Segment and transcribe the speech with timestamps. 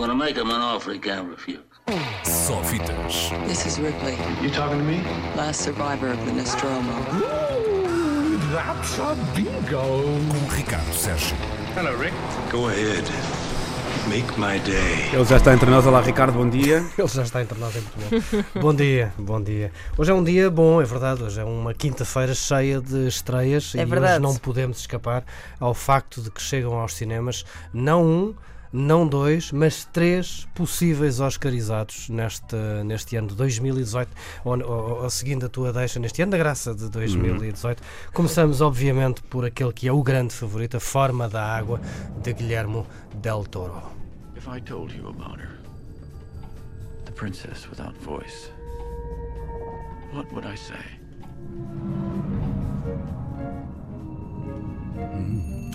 [0.00, 1.60] gonna make him an offer he can't refuse.
[2.24, 3.30] Só fitas.
[3.46, 5.02] This is Ripley, You talking to me?
[5.36, 6.92] last survivor of the Nostromo.
[8.52, 10.02] That's a bingo.
[10.28, 11.36] Com Ricardo Sérgio.
[11.76, 12.14] Hello, Rick.
[12.50, 13.04] Go ahead.
[14.08, 15.10] Make my day.
[15.12, 15.86] Ele já está entre nós.
[15.86, 16.78] Olá, Ricardo, bom dia.
[16.98, 18.44] Ele já está internado em Portugal.
[18.60, 19.70] bom dia, bom dia.
[19.96, 21.22] Hoje é um dia bom, é verdade.
[21.22, 24.14] Hoje é uma quinta-feira cheia de estreias É e verdade.
[24.14, 25.24] hoje não podemos escapar
[25.60, 28.34] ao facto de que chegam aos cinemas não um,
[28.72, 34.10] não dois, mas três possíveis Oscarizados neste, neste ano de 2018,
[34.44, 37.82] ou, ou, ou seguindo a tua deixa, neste ano da graça de 2018.
[38.12, 41.80] Começamos, obviamente, por aquele que é o grande favorito, A Forma da Água,
[42.22, 42.86] de Guilhermo
[43.16, 43.82] Del Toro.
[44.36, 45.58] If I told you about her,
[47.04, 48.50] the princess without voice,
[50.12, 51.00] what would I say?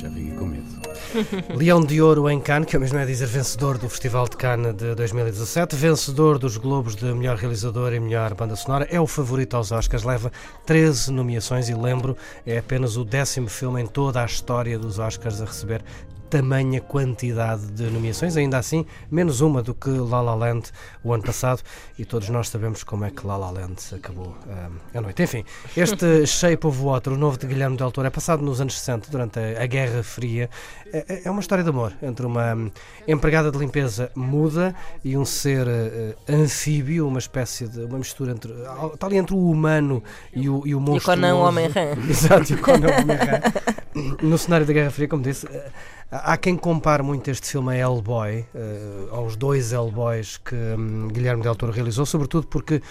[0.06, 0.66] Já fiquei com medo.
[1.58, 4.38] Leão de Ouro em Cannes, que é o mesmo é dizer vencedor do Festival de
[4.38, 9.08] Cannes de 2017, vencedor dos Globos de melhor realizador e melhor banda sonora, é o
[9.08, 10.32] favorito aos Oscars, leva
[10.64, 12.16] 13 nomeações e lembro,
[12.46, 15.84] é apenas o décimo filme em toda a história dos Oscars a receber
[16.36, 20.70] tamanha quantidade de nomeações, ainda assim, menos uma do que La La Land
[21.02, 21.62] o ano passado,
[21.98, 25.24] e todos nós sabemos como é que La La Land acabou ah, a noite.
[25.24, 25.46] Enfim,
[25.78, 29.10] este Shape of Water, o novo de Guilherme Del Toro, é passado nos anos 60,
[29.10, 30.50] durante a, Guerra Fria.
[30.92, 32.70] É, é uma história de amor entre uma hum,
[33.08, 38.52] empregada de limpeza muda e um ser eh, anfíbio, uma espécie de uma mistura entre
[38.94, 41.14] está ali entre o humano e o, e o E monstro.
[41.14, 41.96] Conan o Homem-Rã.
[42.10, 43.42] Exato, e o Conan Homem-Rã.
[44.22, 45.48] No cenário da Guerra Fria, como disse,
[46.12, 51.44] há quem compare muito este filme a Hellboy, eh, aos dois Hellboys que hum, Guilherme
[51.44, 52.82] Del Toro realizou, sobretudo porque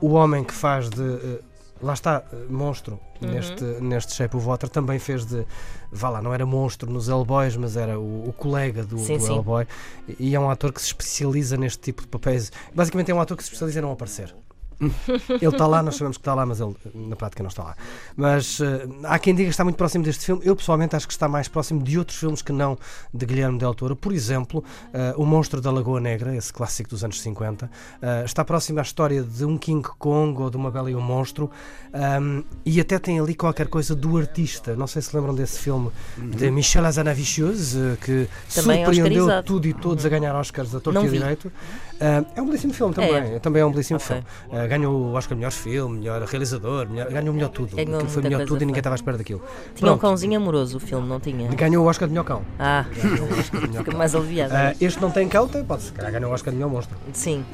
[0.00, 1.02] o homem que faz de.
[1.02, 1.40] eh,
[1.82, 5.44] Lá está, eh, monstro, neste, neste Shape of Water, também fez de.
[5.92, 9.24] Vá lá, não era monstro nos Hellboys, mas era o, o colega do, Sim, do
[9.24, 9.32] sim.
[9.34, 9.66] Hellboy.
[10.08, 12.50] E, e é um ator que se especializa neste tipo de papéis.
[12.74, 14.34] Basicamente é um ator que se especializa em não aparecer.
[14.80, 17.76] Ele está lá, nós sabemos que está lá, mas ele na prática não está lá.
[18.16, 20.42] Mas eh, há quem diga que está muito próximo deste filme.
[20.44, 22.78] Eu pessoalmente acho que está mais próximo de outros filmes que não
[23.12, 23.94] de Guilherme Del Toro.
[23.96, 27.70] Por exemplo, eh, O Monstro da Lagoa Negra, esse clássico dos anos 50,
[28.02, 31.00] eh, está próximo à história de um King Kong ou de uma Bela e um
[31.00, 31.50] Monstro.
[31.92, 34.74] ahm, e até tem ali qualquer coisa do artista.
[34.76, 39.46] Não sei se lembram desse filme de Michel Azanavicius, eh, que Também é surpreendeu oscarizado.
[39.46, 41.52] tudo e todos a ganhar Oscars a torto e direito.
[42.00, 43.38] Ah, é um belíssimo filme também.
[43.40, 44.06] Também é um belíssimo Ok.
[44.08, 44.24] filme.
[44.52, 47.76] Ah, ganhou o Oscar melhor filme, melhor realizador, melhor, ganhou melhor tudo.
[47.76, 49.40] Ganhou Aquilo foi melhor tudo e ninguém estava à espera daquilo.
[49.74, 50.00] Tinha um Pronto.
[50.00, 51.48] cãozinho amoroso o filme, não tinha?
[51.50, 52.42] Ganhou o Oscar de melhor cão.
[52.58, 54.54] Ah, Ganhou o Oscar de melhor fica mais aliviado.
[54.54, 56.96] Ah, este não tem cão, tem, pode se calhar ganhou o Oscar de melhor monstro.
[57.12, 57.44] Sim.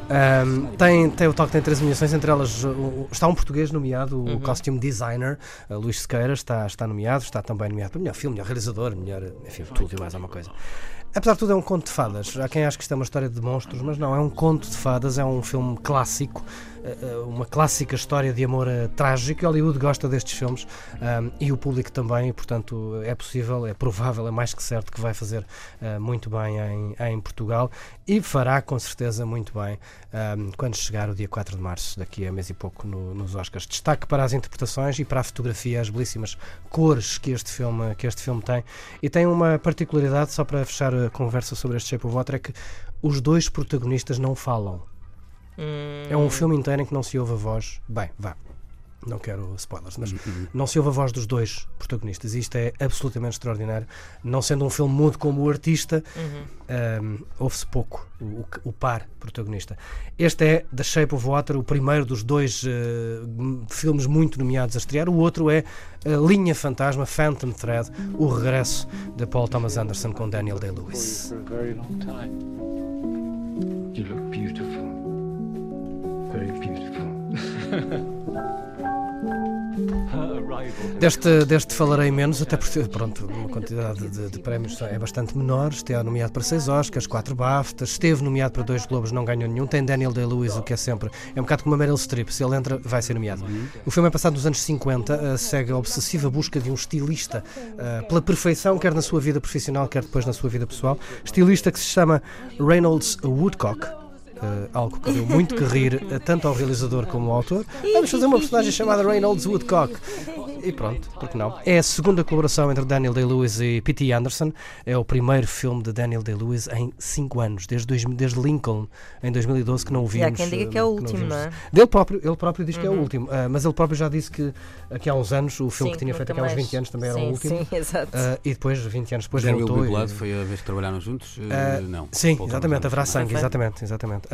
[0.78, 3.70] Tem, tem o tal que tem três nomeações, entre elas uh, o- está um português
[3.70, 4.36] nomeado, Uhum.
[4.36, 8.34] o costume designer, uh, Luís Sequeira, está, está nomeado, está também nomeado para melhor filme,
[8.34, 10.50] melhor realizador, melhor, enfim, tudo e mais alguma coisa.
[11.12, 12.36] Apesar de tudo, é um conto de fadas.
[12.36, 14.70] Há quem acha que isto é uma história de monstros, mas não, é um conto
[14.70, 16.44] de fadas, é um filme clássico,
[17.26, 19.44] uma clássica história de amor eh, trágico.
[19.44, 20.66] Hollywood gosta destes filmes
[21.00, 25.00] ahm, e o público também, portanto, é possível, é provável, é mais que certo que
[25.00, 25.46] vai fazer
[25.80, 27.70] eh, muito bem em, em Portugal
[28.06, 29.78] e fará com certeza muito bem
[30.12, 33.34] ahm, quando chegar o dia 4 de março, daqui a mês e pouco, no- nos
[33.34, 33.66] Oscars.
[33.66, 36.36] Destaque para as interpretações e para a fotografia, as belíssimas
[36.68, 38.64] cores que este filme, que este filme tem.
[39.02, 42.38] E tem uma particularidade, só para fechar a conversa sobre este Shape of Water, é
[42.38, 42.52] que
[43.02, 44.89] os dois protagonistas não falam.
[46.08, 47.80] É um filme inteiro em que não se ouve a voz.
[47.88, 48.36] Bem, vá.
[49.06, 50.14] Não quero spoilers, mas
[50.52, 52.34] não se ouve a voz dos dois protagonistas.
[52.34, 53.86] Isto é absolutamente extraordinário.
[54.22, 56.04] Não sendo um filme mudo como o artista,
[57.02, 59.78] um, ouve-se pouco o, o- par protagonista.
[60.18, 64.78] Este é The Shape of Water, o primeiro dos dois m- filmes muito nomeados a
[64.78, 65.08] estrear.
[65.08, 65.64] O outro é
[66.04, 71.32] a Linha Fantasma, Phantom Thread, o regresso de Paul Thomas Anderson com Daniel Day-Lewis.
[73.94, 74.69] You look beautiful.
[80.98, 85.72] Deste, deste falarei menos, até porque, pronto, uma quantidade de, de prémios é bastante menor.
[85.72, 89.66] Esteve nomeado para seis Oscars, quatro BAFTAs, esteve nomeado para dois Globos, não ganhou nenhum.
[89.66, 91.10] Tem Daniel Day-Lewis, o que é sempre.
[91.34, 93.44] É um bocado como a Meryl Streep, se ele entra, vai ser nomeado.
[93.86, 97.42] O filme é passado nos anos 50, eh, segue a obsessiva busca de um estilista
[97.78, 100.98] eh, pela perfeição, quer na sua vida profissional, quer depois na sua vida pessoal.
[101.24, 102.22] Estilista que se chama
[102.58, 103.86] Reynolds Woodcock.
[104.42, 107.64] eh, algo que deu muito que rir, eh, tanto ao realizador como ao autor.
[107.92, 109.94] Vamos fazer uma personagem chamada Reynolds Woodcock.
[110.62, 111.58] E pronto, porque não?
[111.64, 114.12] É a segunda colaboração entre Daniel Day-Lewis e P.T.
[114.12, 114.52] Anderson.
[114.84, 118.86] É o primeiro filme de Daniel Day-Lewis em 5 anos, desde, dois- desde Lincoln,
[119.22, 120.40] em 2012, que não o E há vimos.
[120.40, 121.28] quem diga que eh, é o não último, vimos.
[121.34, 121.50] não é?
[121.72, 124.30] Dele próprio, ele próprio diz que é o último, ah, mas ele próprio já disse
[124.30, 124.52] que
[124.90, 126.62] aqui há uns anos o filme Sim, que tinha feito aqui há uns mais.
[126.64, 127.58] 20 anos também era sim, o último.
[127.58, 128.10] Sim, exato.
[128.14, 130.04] Ah, e depois, 20 anos depois, Will voltou.
[130.04, 131.36] E- foi a vez que trabalharam juntos?
[131.38, 132.08] Uh, não.
[132.12, 134.28] Sim, exatamente, haverá sangue, exatamente, exatamente.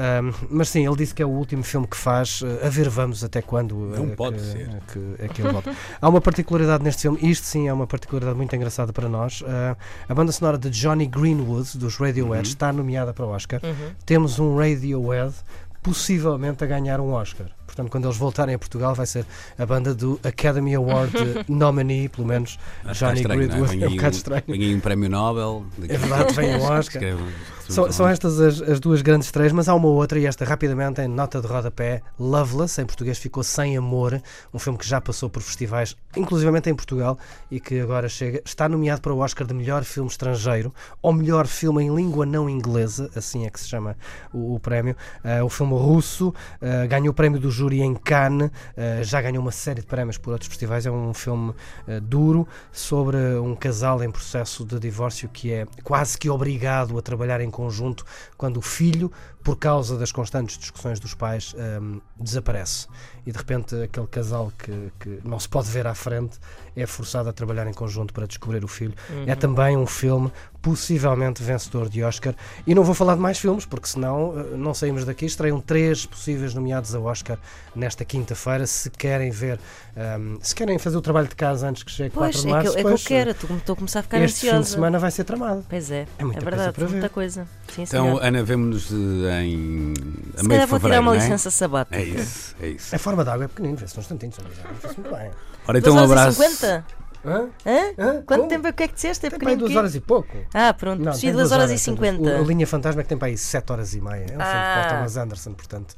[0.51, 3.43] Mas sim, ele disse que é o último filme que faz, a ver vamos até
[3.43, 4.69] quando Não pode que, ser.
[4.93, 5.75] que, é que ele volta.
[6.01, 9.43] Há uma particularidade neste filme, isto sim é uma particularidade muito engraçada para nós.
[9.47, 9.77] Ah,
[10.09, 12.53] a banda sonora de Johnny Greenwood, dos Radiohead, Uhum.
[12.53, 13.61] está nomeada para o Oscar.
[13.65, 13.91] Uhum.
[14.05, 15.35] Temos um Radiohead
[15.83, 17.47] possivelmente a ganhar um Oscar.
[17.67, 19.27] Portanto, quando eles voltarem a Portugal, vai ser
[19.59, 21.13] a banda do Academy Award
[21.49, 22.59] nominee, pelo menos
[22.91, 23.25] está Johnny é?
[23.25, 23.85] Greenwood.
[23.85, 24.45] É um bocado estranho.
[24.47, 25.67] Vem aí um prémio Nobel.
[25.89, 27.03] É verdade, vem o Oscar.
[27.03, 27.23] Escreve-
[27.69, 31.01] São, são estas as, as duas grandes estreias, mas há uma outra, e esta rapidamente
[31.01, 34.23] em nota de rodapé: Loveless, em português ficou Sem Amor,
[34.55, 37.19] um filme que já passou por festivais, inclusivamente em Portugal,
[37.51, 38.41] e que agora chega.
[38.45, 40.73] Está nomeado para o Oscar de melhor filme estrangeiro,
[41.03, 43.97] ou melhor filme em língua não inglesa, assim é que se chama
[44.33, 44.97] o, o prémio.
[45.25, 49.43] Ah, o filme russo ah, ganhou o prémio do júri em Cannes, ah, já ganhou
[49.43, 50.87] uma série de prémios por outros festivais.
[50.87, 51.55] É um filme
[51.87, 57.03] ah, duro sobre um casal em processo de divórcio que é quase que obrigado a
[57.03, 58.05] trabalhar em conjunto
[58.37, 59.11] quando o filho,
[59.47, 62.89] por causa das constantes discussões dos pais, hum, desaparece.
[63.25, 66.37] E de repente aquele casal que, que não se pode ver à frente
[66.77, 68.95] é forçado a trabalhar em conjunto para descobrir o filho.
[69.25, 72.35] É também um filme possivelmente vencedor de Oscar.
[72.67, 75.25] E não vou falar de mais filmes, porque senão eh, não saímos daqui.
[75.25, 77.39] Estreiam três possíveis nomeados a Oscar
[77.75, 78.67] nesta quinta-feira.
[78.67, 79.59] Se querem ver,
[80.19, 82.51] hum, se querem fazer o trabalho de casa antes que chegue 4 Pois, de é
[82.51, 83.31] que, março, eu- é que eu pois, quero.
[83.31, 84.71] Estou a começar a ficar este fim de ansiosa.
[84.75, 85.65] semana vai ser tramado.
[85.69, 86.93] Pois é, É muita é coisa verdade, para ver.
[86.93, 87.49] muita coisa.
[87.75, 88.23] Sim, Então, senhor.
[88.25, 88.91] Ana, vemos-nos
[89.25, 89.93] eh, em.
[90.35, 91.19] a Se meio calhar de vou tirar uma é?
[91.19, 91.97] licença sabática.
[91.97, 92.95] É isso, é isso.
[92.95, 95.31] A forma d'água é pequenino, vê-se num instantinho, só vê-se muito bem.
[95.69, 96.43] Ora, então, um 2 horas abraço.
[96.43, 96.85] e 50?
[97.25, 97.49] Hã?
[97.67, 97.81] Hã?
[97.99, 98.23] Hã?
[98.23, 98.49] Quanto Como?
[98.49, 99.27] tempo é que é que disseste?
[99.27, 99.79] É Tem para aí pequenino 2 quê?
[99.79, 100.37] horas e pouco.
[100.55, 100.99] Ah, pronto.
[101.01, 102.19] Não, Preciso tem 2 horas e tem 50.
[102.23, 104.15] duas- O, a linha fantasma é que tem para aí 7 horas e meia.
[104.21, 104.75] É um filme Ah.
[104.77, 105.95] de Paul Thomas Anderson, portanto.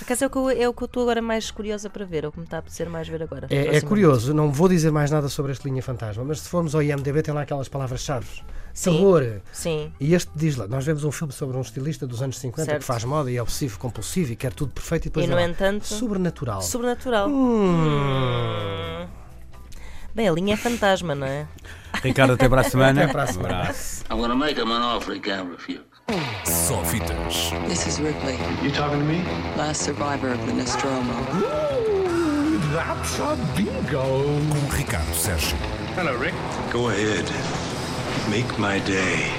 [0.00, 2.06] Por acaso é o que eu- é o que eu estou agora mais curiosa para
[2.06, 3.46] ver, é o que me está a apetecer mais ver agora.
[3.50, 6.74] É, é curioso, não vou dizer mais nada sobre este linha fantasma, mas se formos
[6.74, 8.26] ao IMDB tem lá aquelas palavras-chave.
[8.72, 8.92] Sim.
[8.96, 9.40] Terror.
[9.52, 9.92] Sim.
[10.00, 12.80] E este diz lá, nós vemos um filme sobre um estilista dos anos 50 Certo.
[12.80, 15.34] que faz moda e é obsessivo compulsivo e quer tudo perfeito e depois E no
[15.36, 16.62] lá, entanto- sobrenatural.
[16.62, 17.28] Sobrenatural.
[17.28, 19.06] Hum.
[20.14, 21.46] Bem, a linha é fantasma, não é?
[22.02, 23.04] Ricardo, até para a semana.
[23.04, 23.54] Até para a semana.
[23.54, 24.04] Um abraço.
[24.10, 25.82] I'm gonna make him an offer he can't refuse.
[26.44, 27.50] Só fitas.
[27.68, 29.22] This is Ripley, You talking to me?
[29.56, 31.12] last survivor of the Nostromo.
[31.34, 34.24] Ooh, that's a bingo.
[34.50, 35.56] Com Ricardo Sérgio.
[35.94, 36.34] Hello, Rick.
[36.72, 37.26] Go ahead.
[38.28, 39.30] Make my day.